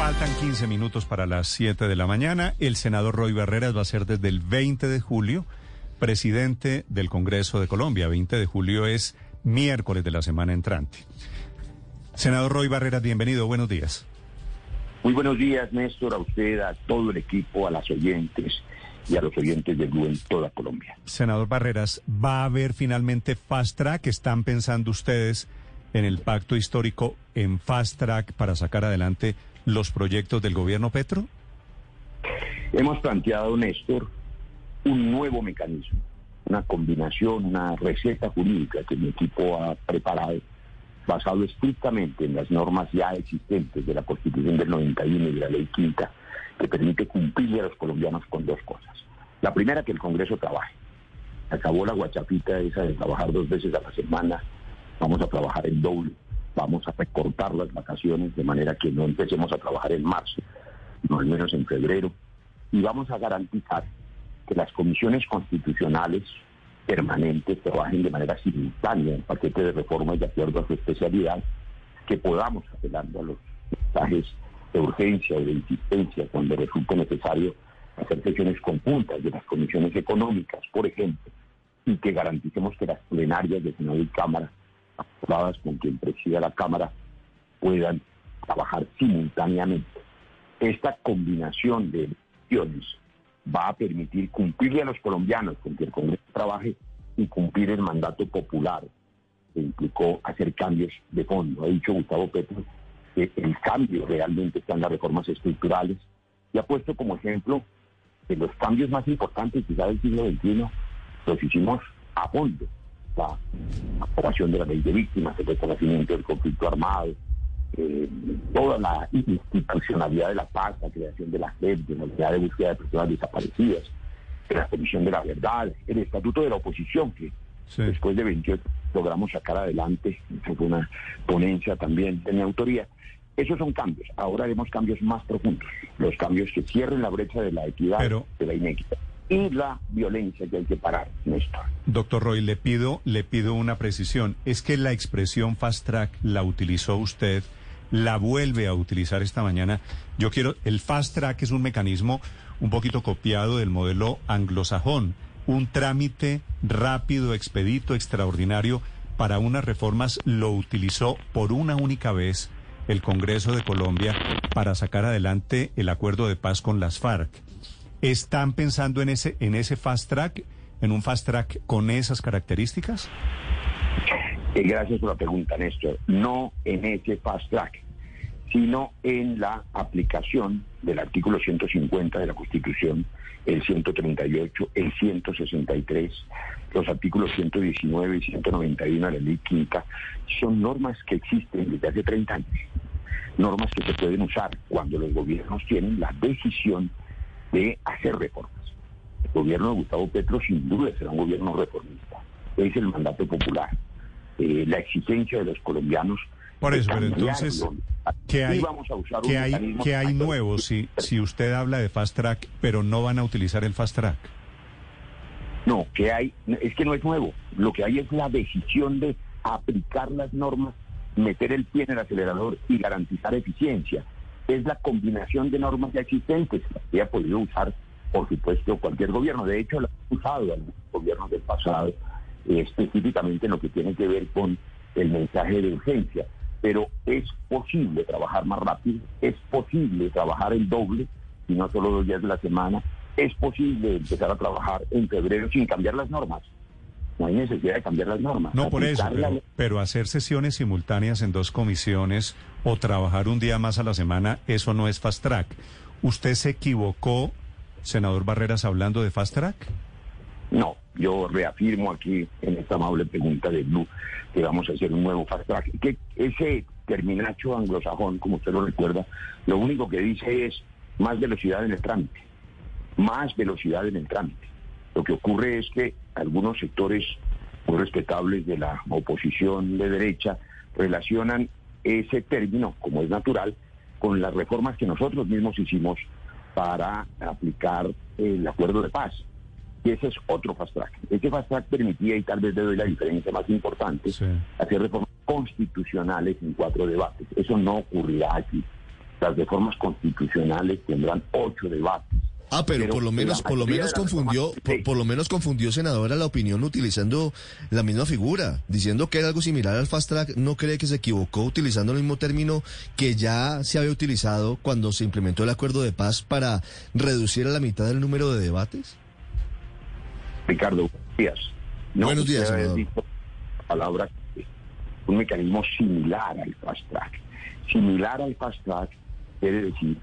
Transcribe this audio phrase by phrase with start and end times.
[0.00, 2.54] Faltan 15 minutos para las 7 de la mañana.
[2.58, 5.44] El senador Roy Barreras va a ser desde el 20 de julio
[5.98, 8.08] presidente del Congreso de Colombia.
[8.08, 11.00] 20 de julio es miércoles de la semana entrante.
[12.14, 13.46] Senador Roy Barreras, bienvenido.
[13.46, 14.06] Buenos días.
[15.04, 18.62] Muy buenos días, Néstor, a usted, a todo el equipo, a las oyentes
[19.06, 20.96] y a los oyentes de Blue en toda Colombia.
[21.04, 24.06] Senador Barreras, ¿va a haber finalmente fast track?
[24.06, 25.46] ¿Están pensando ustedes
[25.92, 31.24] en el pacto histórico en fast track para sacar adelante los proyectos del gobierno Petro?
[32.72, 34.08] Hemos planteado, Néstor,
[34.84, 35.98] un nuevo mecanismo,
[36.46, 40.40] una combinación, una receta jurídica que mi equipo ha preparado
[41.06, 45.48] basado estrictamente en las normas ya existentes de la Constitución del 91 y de la
[45.48, 46.10] Ley Quinta,
[46.58, 48.94] que permite cumplirle a los colombianos con dos cosas.
[49.40, 50.74] La primera, que el Congreso trabaje.
[51.50, 54.42] Acabó la guachapita esa de trabajar dos veces a la semana.
[55.00, 56.12] Vamos a trabajar en doble.
[56.54, 60.42] Vamos a recortar las vacaciones de manera que no empecemos a trabajar en marzo,
[61.08, 62.12] no al menos en febrero.
[62.72, 63.84] Y vamos a garantizar
[64.46, 66.22] que las comisiones constitucionales
[66.86, 71.42] permanentes trabajen de manera simultánea en paquete de reformas de acuerdo a su especialidad,
[72.06, 73.36] que podamos, apelando a los
[73.70, 74.26] mensajes
[74.72, 77.54] de urgencia o de insistencia cuando resulte necesario
[77.96, 81.30] hacer sesiones conjuntas de las comisiones económicas, por ejemplo,
[81.84, 84.50] y que garanticemos que las plenarias de Senado y Cámara,
[85.62, 86.92] con quien presida la Cámara,
[87.60, 88.00] puedan
[88.44, 90.00] trabajar simultáneamente.
[90.58, 92.84] Esta combinación de elecciones
[93.54, 96.74] va a permitir cumplirle a los colombianos con que el Congreso trabaje
[97.16, 98.82] y cumplir el mandato popular
[99.54, 101.64] que implicó hacer cambios de fondo.
[101.64, 102.64] Ha dicho Gustavo Petro
[103.14, 105.96] que el cambio realmente está en las reformas estructurales
[106.52, 107.62] y ha puesto como ejemplo
[108.28, 110.64] que los cambios más importantes quizá del siglo XXI
[111.26, 111.80] los hicimos
[112.14, 112.66] a fondo.
[113.98, 117.14] La aprobación de la ley de víctimas, el reconocimiento del conflicto armado,
[117.76, 118.08] eh,
[118.52, 122.38] toda la institucionalidad de la paz, la creación de la FED, de la unidad de
[122.38, 123.90] búsqueda de personas desaparecidas,
[124.48, 127.30] la Comisión de la Verdad, el Estatuto de la Oposición, que
[127.76, 128.62] después de 28
[128.94, 130.90] logramos sacar adelante, fue una
[131.26, 132.88] ponencia también de mi autoría.
[133.36, 134.08] Esos son cambios.
[134.16, 135.68] Ahora haremos cambios más profundos,
[135.98, 138.00] los cambios que cierren la brecha de la equidad,
[138.38, 138.98] de la inequidad
[139.30, 141.62] y la violencia que hay que parar, Néstor.
[141.86, 144.36] Doctor Roy, le pido, le pido una precisión.
[144.44, 147.42] Es que la expresión fast track la utilizó usted
[147.90, 149.80] la vuelve a utilizar esta mañana.
[150.18, 152.20] Yo quiero, el fast track es un mecanismo
[152.60, 155.14] un poquito copiado del modelo anglosajón,
[155.46, 158.82] un trámite rápido, expedito, extraordinario
[159.16, 162.50] para unas reformas, lo utilizó por una única vez
[162.88, 164.14] el Congreso de Colombia
[164.54, 167.30] para sacar adelante el acuerdo de paz con las FARC.
[168.02, 170.42] ¿Están pensando en ese, en ese fast track,
[170.80, 173.10] en un fast track con esas características?
[174.54, 175.98] Eh, gracias por la pregunta, Néstor.
[176.06, 177.82] No en ese fast track,
[178.50, 183.04] sino en la aplicación del artículo 150 de la Constitución,
[183.44, 186.12] el 138, el 163,
[186.72, 189.84] los artículos 119 y 191 de la Ley Quinta,
[190.40, 192.60] son normas que existen desde hace 30 años,
[193.36, 196.90] normas que se pueden usar cuando los gobiernos tienen la decisión
[197.52, 198.52] de hacer reformas.
[199.24, 202.16] El gobierno de Gustavo Petro sin duda será un gobierno reformista,
[202.56, 203.70] es el mandato popular
[204.40, 206.18] eh, la exigencia de los colombianos.
[206.60, 207.62] Por eso, pero entonces,
[208.26, 208.62] ¿qué hay,
[209.22, 213.18] ¿qué hay, ¿qué hay nuevo si, si usted habla de fast track, pero no van
[213.18, 214.16] a utilizar el fast track?
[215.66, 217.32] No, que hay, es que no es nuevo.
[217.56, 220.74] Lo que hay es la decisión de aplicar las normas,
[221.16, 224.04] meter el pie en el acelerador y garantizar eficiencia.
[224.50, 227.72] Es la combinación de normas ya existentes que ha podido usar,
[228.10, 229.44] por supuesto, cualquier gobierno.
[229.44, 231.92] De hecho, lo ha usado algunos gobiernos del pasado
[232.48, 234.58] específicamente en lo que tiene que ver con
[234.96, 236.26] el mensaje de urgencia.
[236.60, 241.06] Pero es posible trabajar más rápido, es posible trabajar el doble,
[241.46, 242.82] y no solo dos días de la semana,
[243.16, 246.42] es posible empezar a trabajar en febrero sin cambiar las normas.
[247.20, 248.54] No hay necesidad de cambiar las normas.
[248.54, 249.04] No, por eso,
[249.54, 254.38] pero, hacer sesiones simultáneas en dos comisiones o trabajar un día más a la semana,
[254.46, 255.46] eso no es fast track.
[256.00, 257.30] ¿Usted se equivocó,
[257.82, 259.54] senador Barreras, hablando de fast track?
[260.50, 263.86] No, yo reafirmo aquí en esta amable pregunta de Blue
[264.32, 265.78] que vamos a hacer un nuevo fast track.
[265.78, 269.06] Que ese terminacho anglosajón, como usted lo recuerda,
[269.44, 270.62] lo único que dice es
[270.98, 272.22] más velocidad en el trámite,
[272.96, 274.48] más velocidad en el trámite.
[274.94, 277.04] Lo que ocurre es que algunos sectores
[277.66, 280.38] muy respetables de la oposición de derecha
[280.76, 281.48] relacionan
[281.84, 283.54] ese término, como es natural,
[283.98, 285.98] con las reformas que nosotros mismos hicimos
[286.54, 289.12] para aplicar el acuerdo de paz.
[289.84, 290.92] Y ese es otro fast track.
[291.08, 294.10] Ese fast track permitía, y tal vez le doy la diferencia más importante,
[294.58, 297.26] hacer reformas constitucionales en cuatro debates.
[297.36, 298.62] Eso no ocurrirá aquí.
[299.20, 302.18] Las reformas constitucionales tendrán ocho debates.
[302.50, 304.52] Ah, pero, por lo menos, por lo menos confundió,
[304.84, 307.32] por, lo menos confundió senadora la opinión utilizando
[307.70, 310.36] la misma figura, diciendo que era algo similar al fast track.
[310.36, 312.64] ¿No cree que se equivocó utilizando el mismo término
[312.96, 316.60] que ya se había utilizado cuando se implementó el acuerdo de paz para
[316.92, 318.96] reducir a la mitad el número de debates?
[320.48, 321.38] Ricardo, días.
[321.94, 322.80] Buenos días, senador.
[323.68, 324.08] Palabra,
[325.06, 327.20] un mecanismo similar al fast track.
[327.70, 328.90] Similar al fast track
[329.38, 329.96] quiere decir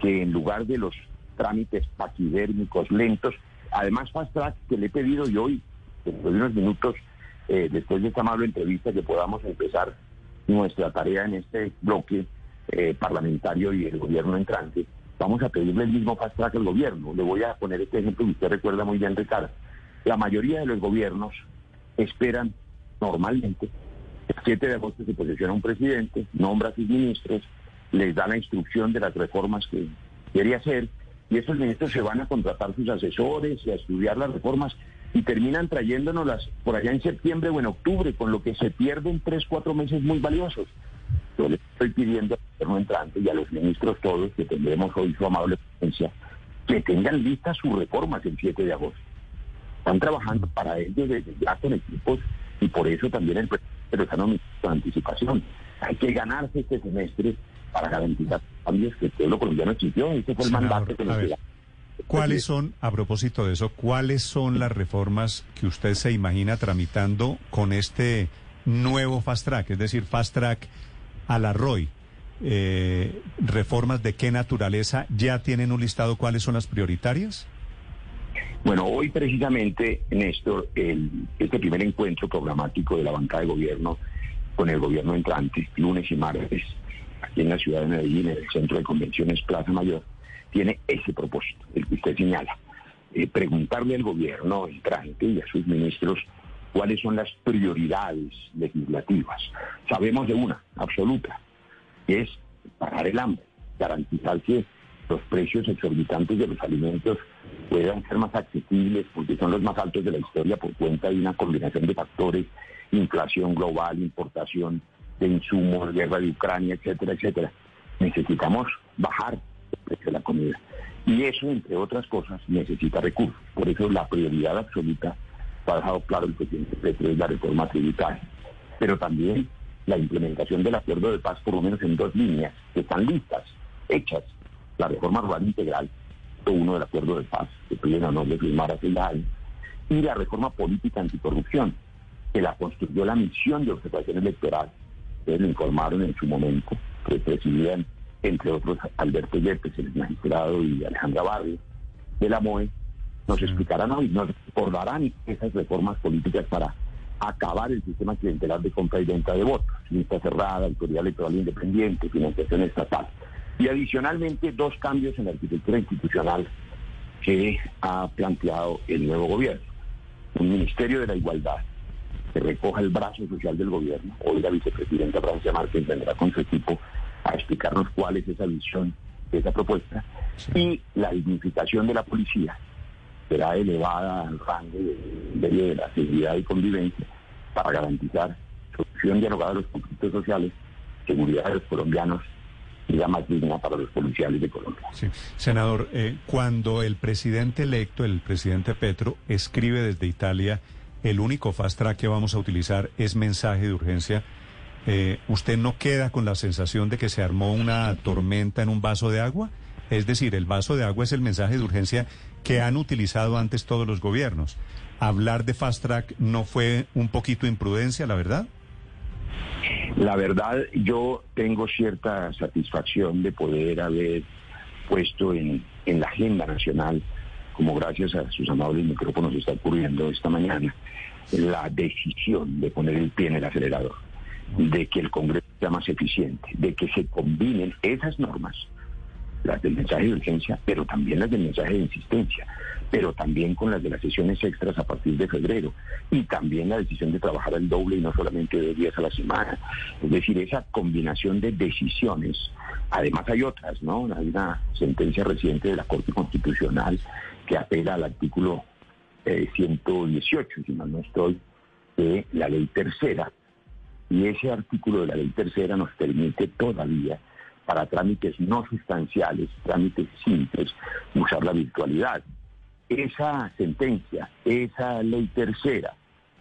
[0.00, 0.94] que en lugar de los
[1.36, 3.34] trámites paquidérmicos lentos.
[3.70, 5.62] Además, Fast Track, que le he pedido y hoy,
[6.04, 6.94] después de unos minutos,
[7.48, 9.94] eh, después de esta amable entrevista, que podamos empezar
[10.46, 12.26] nuestra tarea en este bloque
[12.68, 14.86] eh, parlamentario y el gobierno entrante,
[15.18, 17.14] vamos a pedirle el mismo Fast Track al gobierno.
[17.14, 19.50] Le voy a poner este ejemplo que usted recuerda muy bien, Ricardo.
[20.04, 21.32] La mayoría de los gobiernos
[21.96, 22.52] esperan
[23.00, 23.70] normalmente
[24.28, 27.42] el 7 de agosto se posiciona un presidente, nombra a sus ministros,
[27.90, 29.88] les da la instrucción de las reformas que
[30.32, 30.88] quiere hacer
[31.32, 34.76] y esos ministros se van a contratar sus asesores y a estudiar las reformas
[35.14, 39.18] y terminan trayéndonos por allá en septiembre o en octubre, con lo que se pierden
[39.24, 40.66] tres, cuatro meses muy valiosos.
[41.38, 45.14] Yo le estoy pidiendo al gobierno entrante y a los ministros todos, que tendremos hoy
[45.14, 46.12] su amable presencia,
[46.66, 49.00] que tengan listas sus reformas el 7 de agosto.
[49.78, 52.20] Están trabajando para ello desde ya con equipos
[52.60, 55.42] y por eso también el presidente con anticipación.
[55.80, 57.36] Hay que ganarse este semestre
[57.72, 60.12] para garantizar cambios que el pueblo colombiano exigió.
[60.12, 61.36] Ese fue el mandato que nos dio.
[62.06, 67.38] ¿Cuáles son, a propósito de eso, cuáles son las reformas que usted se imagina tramitando
[67.50, 68.28] con este
[68.64, 69.70] nuevo fast track?
[69.70, 70.68] Es decir, fast track
[71.28, 71.88] a la ROI.
[72.44, 75.06] Eh, ¿Reformas de qué naturaleza?
[75.16, 77.46] ¿Ya tienen un listado cuáles son las prioritarias?
[78.64, 83.98] Bueno, hoy precisamente, Néstor, el, este primer encuentro programático de la bancada de gobierno
[84.54, 86.62] con el gobierno entrante, lunes y martes,
[87.22, 90.02] aquí en la ciudad de Medellín, en el centro de convenciones Plaza Mayor,
[90.50, 92.58] tiene ese propósito, el que usted señala.
[93.14, 96.18] Eh, preguntarle al gobierno entrante y a sus ministros
[96.72, 99.40] cuáles son las prioridades legislativas.
[99.88, 101.40] Sabemos de una, absoluta,
[102.06, 102.30] que es
[102.78, 103.44] parar el hambre,
[103.78, 104.64] garantizar que
[105.08, 107.18] los precios exorbitantes de los alimentos
[107.68, 111.16] puedan ser más accesibles porque son los más altos de la historia por cuenta de
[111.16, 112.46] una combinación de factores,
[112.92, 114.80] inflación global, importación
[115.22, 117.52] de insumos, guerra de Ucrania, etcétera, etcétera.
[118.00, 118.66] Necesitamos
[118.96, 120.60] bajar el precio de la comida.
[121.06, 123.40] Y eso, entre otras cosas, necesita recursos.
[123.54, 125.16] Por eso la prioridad absoluta,
[125.66, 128.20] ha dejado claro el presidente Petro, es la reforma tributaria.
[128.78, 129.48] Pero también
[129.86, 133.44] la implementación del acuerdo de paz, por lo menos en dos líneas, que están listas,
[133.88, 134.24] hechas.
[134.78, 135.88] La reforma rural integral,
[136.46, 139.26] uno del acuerdo de paz, que piden honor de firmar hace ya años,
[139.88, 141.74] y la reforma política anticorrupción,
[142.32, 144.70] que la construyó la misión de observación electoral
[145.22, 146.76] Ustedes lo informaron en su momento,
[147.06, 147.86] que presidían,
[148.24, 151.58] entre otros, Alberto Yepes, el magistrado, y Alejandra Barrio,
[152.18, 152.68] de la MOE,
[153.28, 156.74] nos explicarán hoy, nos recordarán esas reformas políticas para
[157.20, 162.08] acabar el sistema clientelar de compra y venta de votos, lista cerrada, autoridad electoral independiente,
[162.08, 163.06] financiación estatal.
[163.60, 166.48] Y adicionalmente, dos cambios en la arquitectura institucional
[167.22, 169.62] que ha planteado el nuevo gobierno.
[170.34, 171.58] Un Ministerio de la Igualdad,
[172.32, 174.14] que recoja el brazo social del gobierno.
[174.24, 176.78] Hoy la vicepresidenta Francia Márquez vendrá con su equipo
[177.24, 178.94] a explicarnos cuál es esa visión
[179.30, 180.04] de esa propuesta.
[180.54, 182.56] Y la dignificación de la policía
[183.28, 187.06] será elevada al rango de, de, la seguridad y convivencia
[187.54, 188.36] para garantizar
[188.76, 190.52] solución dialogada a los conflictos sociales,
[191.06, 192.22] seguridad de los colombianos
[192.88, 194.82] y la más digna para los policiales de Colombia.
[195.36, 200.60] Senador, eh, cuando el presidente electo, el presidente Petro, escribe desde Italia
[201.02, 204.22] el único fast track que vamos a utilizar es mensaje de urgencia.
[204.86, 208.80] Eh, ¿Usted no queda con la sensación de que se armó una tormenta en un
[208.80, 209.50] vaso de agua?
[209.90, 212.06] Es decir, el vaso de agua es el mensaje de urgencia
[212.44, 214.56] que han utilizado antes todos los gobiernos.
[215.00, 218.46] ¿Hablar de fast track no fue un poquito imprudencia, la verdad?
[219.96, 224.22] La verdad, yo tengo cierta satisfacción de poder haber
[224.88, 227.02] puesto en, en la agenda nacional
[227.52, 230.74] como gracias a sus amables micrófonos está ocurriendo esta mañana,
[231.32, 233.94] la decisión de poner el pie en el acelerador,
[234.56, 238.56] de que el Congreso sea más eficiente, de que se combinen esas normas,
[239.44, 242.46] las del mensaje de urgencia, pero también las del mensaje de insistencia,
[242.90, 245.72] pero también con las de las sesiones extras a partir de febrero,
[246.10, 249.10] y también la decisión de trabajar al doble y no solamente dos días a la
[249.10, 249.58] semana.
[250.02, 252.50] Es decir, esa combinación de decisiones,
[252.90, 254.08] además hay otras, ¿no?
[254.14, 257.00] Hay una sentencia reciente de la Corte Constitucional
[257.46, 258.64] que apela al artículo
[259.24, 261.38] 118, eh, si mal no estoy,
[261.96, 263.32] de la ley tercera.
[264.10, 267.18] Y ese artículo de la ley tercera nos permite todavía
[267.64, 270.74] para trámites no sustanciales, trámites simples,
[271.14, 272.22] usar la virtualidad.
[272.88, 275.94] Esa sentencia, esa ley tercera,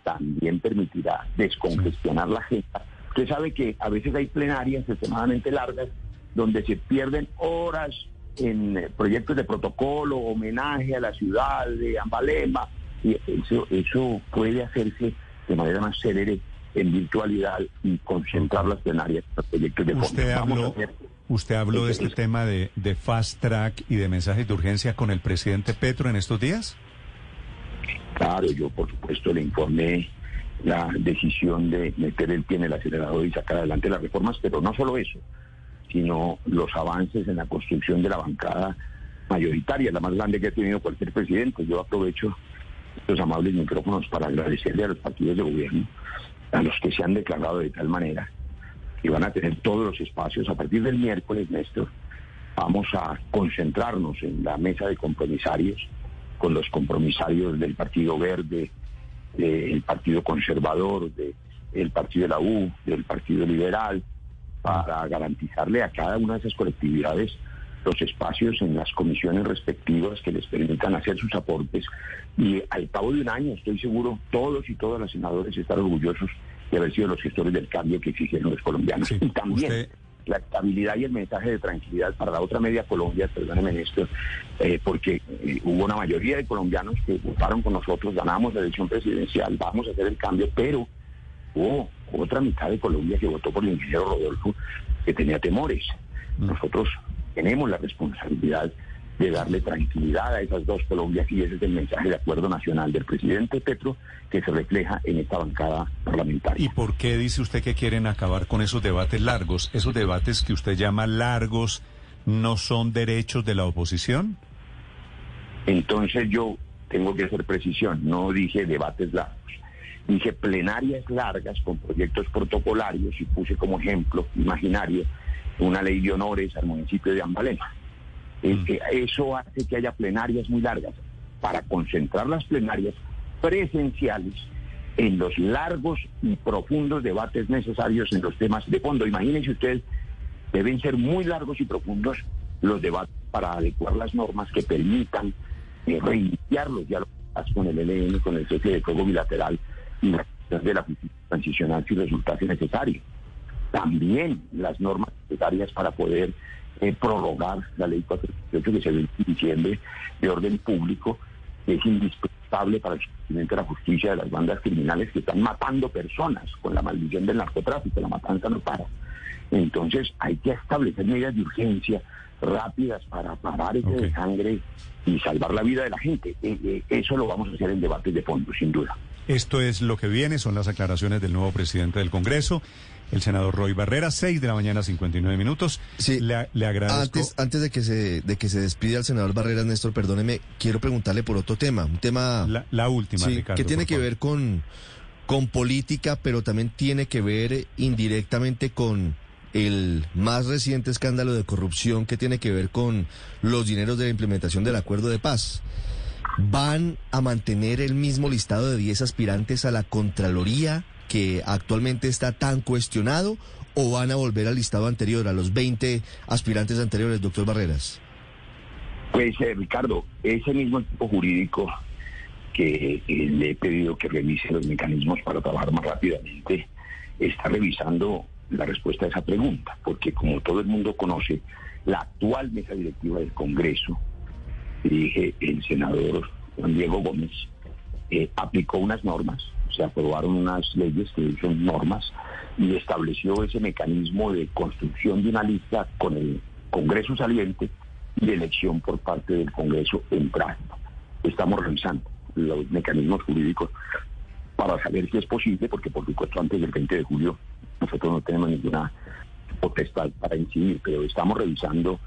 [0.03, 2.85] también permitirá descongestionar la agenda.
[3.09, 5.89] Usted sabe que a veces hay plenarias extremadamente largas
[6.33, 7.93] donde se pierden horas
[8.37, 12.67] en eh, proyectos de protocolo, homenaje a la ciudad de Ambalema,
[13.03, 15.13] y eso, eso puede hacerse
[15.47, 16.39] de manera más célere
[16.73, 20.73] en virtualidad y concentrar las plenarias en proyectos de Usted habló,
[21.27, 25.11] usted habló de este tema de, de fast track y de mensajes de urgencia con
[25.11, 26.77] el presidente Petro en estos días.
[28.15, 30.09] Claro, yo por supuesto le informé
[30.63, 34.61] la decisión de meter el pie en el acelerador y sacar adelante las reformas, pero
[34.61, 35.19] no solo eso,
[35.91, 38.75] sino los avances en la construcción de la bancada
[39.29, 41.65] mayoritaria, la más grande que ha tenido cualquier presidente.
[41.65, 42.35] Yo aprovecho
[42.97, 45.87] estos amables micrófonos para agradecerle a los partidos de gobierno,
[46.51, 48.29] a los que se han declarado de tal manera
[49.03, 50.47] y van a tener todos los espacios.
[50.49, 51.87] A partir del miércoles, Néstor,
[52.55, 55.81] vamos a concentrarnos en la mesa de compromisarios
[56.37, 58.71] con los compromisarios del Partido Verde,
[59.37, 64.03] del Partido Conservador, del Partido de la U, del Partido Liberal,
[64.61, 67.35] para garantizarle a cada una de esas colectividades
[67.83, 71.85] los espacios en las comisiones respectivas que les permitan hacer sus aportes.
[72.37, 76.29] Y al cabo de un año, estoy seguro, todos y todas las senadores están orgullosos
[76.69, 79.11] de haber sido los gestores del cambio que exigieron los colombianos.
[79.11, 79.89] y también
[80.25, 84.07] la estabilidad y el mensaje de tranquilidad para la otra media Colombia, perdóneme Néstor,
[84.59, 88.87] eh, porque eh, hubo una mayoría de colombianos que votaron con nosotros, ganamos la elección
[88.87, 90.87] presidencial, vamos a hacer el cambio, pero
[91.55, 94.55] hubo otra mitad de Colombia que votó por el ingeniero Rodolfo
[95.05, 95.85] que tenía temores.
[96.37, 96.47] Mm.
[96.47, 96.89] Nosotros
[97.33, 98.71] tenemos la responsabilidad
[99.19, 102.91] de darle tranquilidad a esas dos Colombias y ese es el mensaje de acuerdo nacional
[102.91, 103.95] del presidente Petro
[104.29, 106.65] que se refleja en esta bancada parlamentaria.
[106.65, 109.69] ¿Y por qué dice usted que quieren acabar con esos debates largos?
[109.73, 111.83] ¿Esos debates que usted llama largos
[112.25, 114.37] no son derechos de la oposición?
[115.67, 116.57] Entonces yo
[116.89, 119.37] tengo que hacer precisión, no dije debates largos.
[120.07, 125.05] Dije plenarias largas con proyectos protocolarios y puse como ejemplo imaginario
[125.59, 127.71] una ley de honores al municipio de Ambalema.
[128.43, 128.65] Mm.
[128.91, 130.95] eso hace que haya plenarias muy largas
[131.39, 132.95] para concentrar las plenarias
[133.39, 134.33] presenciales
[134.97, 139.05] en los largos y profundos debates necesarios en los temas de fondo.
[139.05, 139.81] Imagínense ustedes,
[140.51, 142.17] deben ser muy largos y profundos
[142.61, 145.33] los debates para adecuar las normas que permitan
[145.87, 147.13] eh, reiniciar los diálogos
[147.53, 149.57] con el ELN, con el cese de fuego bilateral
[150.01, 153.01] y la de la justicia transicional si resultase necesario.
[153.71, 156.33] También las normas necesarias para poder
[156.81, 159.79] eh, prorrogar la ley 438 que se ve en diciembre
[160.19, 161.17] de orden público,
[161.67, 165.89] es indispensable para el cumplimiento de la justicia de las bandas criminales que están matando
[165.89, 168.85] personas con la maldición del narcotráfico, la matanza no para.
[169.51, 172.01] Entonces hay que establecer medidas de urgencia
[172.41, 174.59] rápidas para parar ese de sangre
[175.05, 176.35] y salvar la vida de la gente.
[176.41, 178.97] Eh, eh, eso lo vamos a hacer en debates de fondo, sin duda.
[179.27, 182.61] Esto es lo que viene, son las aclaraciones del nuevo presidente del Congreso,
[183.11, 185.79] el senador Roy Barrera, 6 de la mañana, 59 minutos.
[185.97, 187.19] Sí, le, le agradezco.
[187.19, 190.79] Antes, antes de, que se, de que se despida el senador Barrera, Néstor, perdóneme, quiero
[190.79, 192.47] preguntarle por otro tema, un tema...
[192.71, 194.63] La, última, sí, que tiene que ver con,
[195.25, 199.15] con política, pero también tiene que ver indirectamente con
[199.53, 203.07] el más reciente escándalo de corrupción que tiene que ver con
[203.41, 205.61] los dineros de la implementación del acuerdo de paz.
[206.37, 212.31] ¿Van a mantener el mismo listado de 10 aspirantes a la Contraloría que actualmente está
[212.31, 213.37] tan cuestionado
[213.73, 217.99] o van a volver al listado anterior, a los 20 aspirantes anteriores, doctor Barreras?
[219.11, 221.71] Pues, eh, Ricardo, ese mismo equipo jurídico
[222.53, 226.67] que le he pedido que revise los mecanismos para trabajar más rápidamente,
[227.19, 231.41] está revisando la respuesta a esa pregunta, porque como todo el mundo conoce,
[231.85, 233.99] la actual mesa directiva del Congreso
[234.83, 237.31] dirige el senador Juan Diego Gómez,
[238.09, 239.41] eh, aplicó unas normas,
[239.75, 242.11] se aprobaron unas leyes que son normas
[242.57, 247.69] y estableció ese mecanismo de construcción de una lista con el Congreso saliente
[248.19, 250.63] y elección por parte del Congreso entrante.
[251.23, 253.69] Estamos revisando los mecanismos jurídicos
[254.55, 257.37] para saber si es posible, porque por supuesto antes del 20 de julio
[257.79, 258.91] nosotros no tenemos ninguna
[259.59, 261.99] potestad para incidir, pero estamos revisando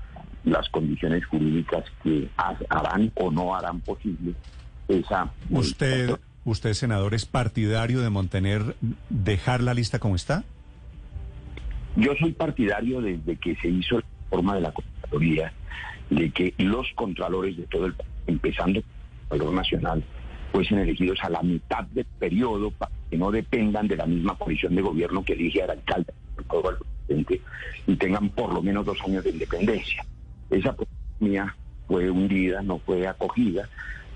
[0.45, 4.35] las condiciones jurídicas que harán o no harán posible
[4.89, 5.33] esa...
[5.51, 8.77] ¿Usted, usted senador, es partidario de mantener,
[9.09, 10.45] dejar la lista como está?
[11.97, 15.53] Yo soy partidario desde que se hizo la forma de la Contraloría,
[16.11, 18.83] de que los contralores de todo el país, empezando
[19.29, 20.05] por el nacional,
[20.53, 24.75] fuesen elegidos a la mitad del periodo para que no dependan de la misma coalición
[24.75, 26.13] de gobierno que elige al alcalde.
[27.87, 30.05] y tengan por lo menos dos años de independencia.
[30.55, 30.75] Esa
[31.21, 31.55] mía
[31.87, 33.69] fue hundida, no fue acogida,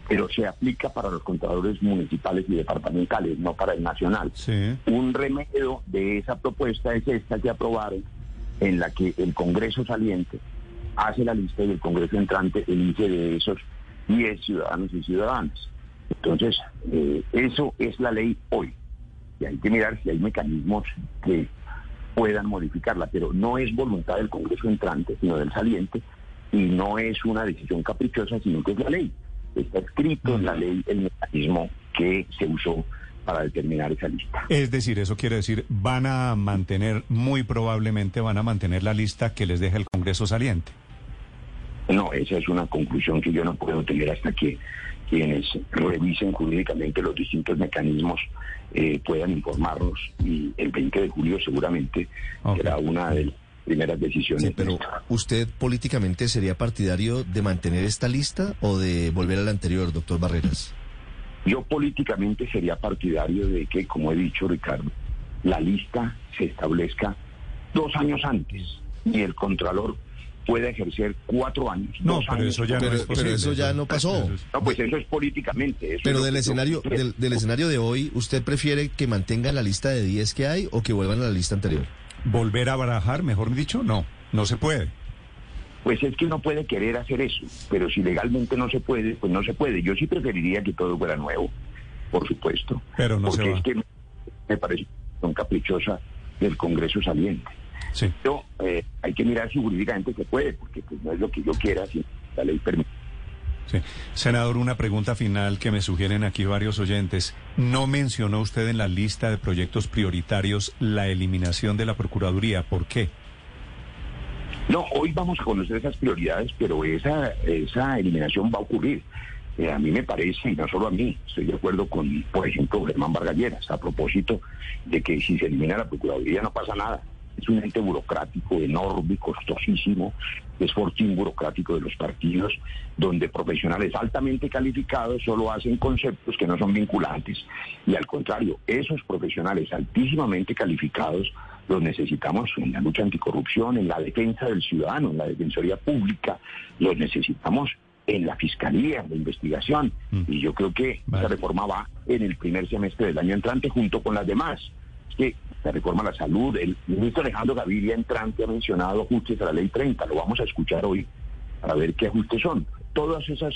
[0.09, 4.33] pero se aplica para los contadores municipales y departamentales, no para el nacional.
[4.87, 8.03] Un remedio de esa propuesta es esta que aprobaron,
[8.61, 10.41] en la que el Congreso saliente
[10.97, 13.59] hace la lista y el Congreso entrante elige de esos
[14.09, 15.69] 10 ciudadanos y ciudadanas.
[16.11, 16.57] Entonces,
[16.91, 18.75] eh, eso es la ley hoy.
[19.39, 20.85] Y hay que mirar si hay mecanismos
[21.23, 21.47] que
[22.15, 26.03] puedan modificarla, pero no es voluntad del Congreso entrante, sino del saliente,
[26.53, 29.13] y no es una decisión caprichosa, sino que es la ley.
[29.55, 32.85] Está escrito en la ley el mecanismo que se usó
[33.25, 34.45] para determinar esa lista.
[34.49, 39.35] Es decir, eso quiere decir, van a mantener, muy probablemente van a mantener la lista
[39.35, 40.73] que les deja el Congreso saliente.
[41.89, 44.59] No, esa es una conclusión que yo no puedo tener hasta que
[45.09, 48.21] quienes revisen jurídicamente los distintos mecanismos
[48.75, 52.07] eh, puedan informarnos y el 20 de julio seguramente
[52.57, 53.35] será una de las
[53.69, 54.53] primeras decisiones.
[54.57, 54.79] pero
[55.11, 60.19] ¿usted políticamente sería partidario de mantener esta lista o de volver a la anterior, doctor
[60.19, 60.75] Barreras?
[61.45, 64.91] Yo políticamente sería partidario de que, como he dicho, Ricardo,
[65.43, 67.15] la lista se establezca
[67.75, 69.97] dos años antes y el Contralor
[70.47, 71.95] puede ejercer cuatro años.
[72.01, 74.31] No, pero eso ya pero, no es pero eso ya no pasó.
[74.55, 75.99] No, pues eso es políticamente.
[76.03, 80.03] pero del escenario del, del, escenario de hoy, ¿usted prefiere que mantengan la lista de
[80.03, 81.85] 10 que hay o que vuelvan a la lista anterior?
[82.25, 83.83] ¿Volver a barajar, mejor dicho?
[83.83, 84.89] No, no se puede.
[85.85, 89.33] Pues es que uno puede querer hacer eso, pero si legalmente no se puede, pues
[89.33, 89.83] no se puede.
[89.83, 91.51] Yo sí preferiría que todo fuera nuevo,
[92.11, 92.83] por supuesto.
[92.97, 93.57] Pero no porque se va.
[93.57, 93.75] es que
[94.49, 94.87] me parece
[95.21, 96.01] son caprichosa
[96.41, 97.51] del Congreso saliente.
[97.93, 98.13] Sí.
[98.23, 101.43] Pero eh, hay que mirar si jurídicamente se puede, porque pues, no es lo que
[101.43, 102.05] yo quiera, si
[102.37, 102.91] la ley permite.
[103.71, 103.81] Sí.
[104.15, 107.35] Senador, una pregunta final que me sugieren aquí varios oyentes.
[107.57, 112.63] ¿No mencionó usted en la lista de proyectos prioritarios la eliminación de la Procuraduría?
[112.63, 113.11] ¿Por qué?
[114.69, 119.03] No, hoy vamos a conocer esas prioridades, pero esa, esa eliminación va a ocurrir.
[119.57, 122.47] Eh, a mí me parece, y no solo a mí, estoy de acuerdo con, por
[122.47, 124.41] ejemplo, Germán Vargalleras, a propósito
[124.85, 127.03] de que si se elimina la Procuraduría no pasa nada.
[127.39, 130.13] Es un ente burocrático enorme, costosísimo,
[130.59, 132.53] es fortín burocrático de los partidos,
[132.97, 137.39] donde profesionales altamente calificados solo hacen conceptos que no son vinculantes.
[137.87, 141.33] Y al contrario, esos profesionales altísimamente calificados
[141.69, 146.39] los necesitamos en la lucha anticorrupción, en la defensa del ciudadano, en la defensoría pública,
[146.79, 147.71] los necesitamos
[148.07, 149.93] en la fiscalía, en la investigación.
[150.11, 150.23] Mm.
[150.29, 151.25] Y yo creo que Vale.
[151.25, 154.61] esa reforma va en el primer semestre del año entrante junto con las demás.
[155.11, 159.41] Es que la reforma a la salud, el ministro Alejandro Gaviria entrante ha mencionado ajustes
[159.41, 161.07] a la ley 30, lo vamos a escuchar hoy
[161.61, 162.67] para ver qué ajustes son.
[162.93, 163.55] Todas esas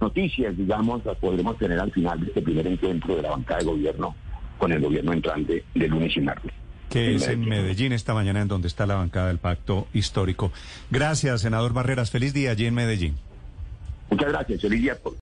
[0.00, 3.66] noticias, digamos, las podremos tener al final de este primer encuentro de la bancada de
[3.66, 4.14] gobierno
[4.58, 6.52] con el gobierno entrante de lunes y martes.
[6.88, 7.92] Que es en Medellín.
[7.92, 10.52] Esta mañana en donde está la bancada del pacto histórico.
[10.90, 12.10] Gracias, senador Barreras.
[12.10, 13.16] Feliz día allí en Medellín.
[14.10, 14.98] Muchas gracias, feliz día.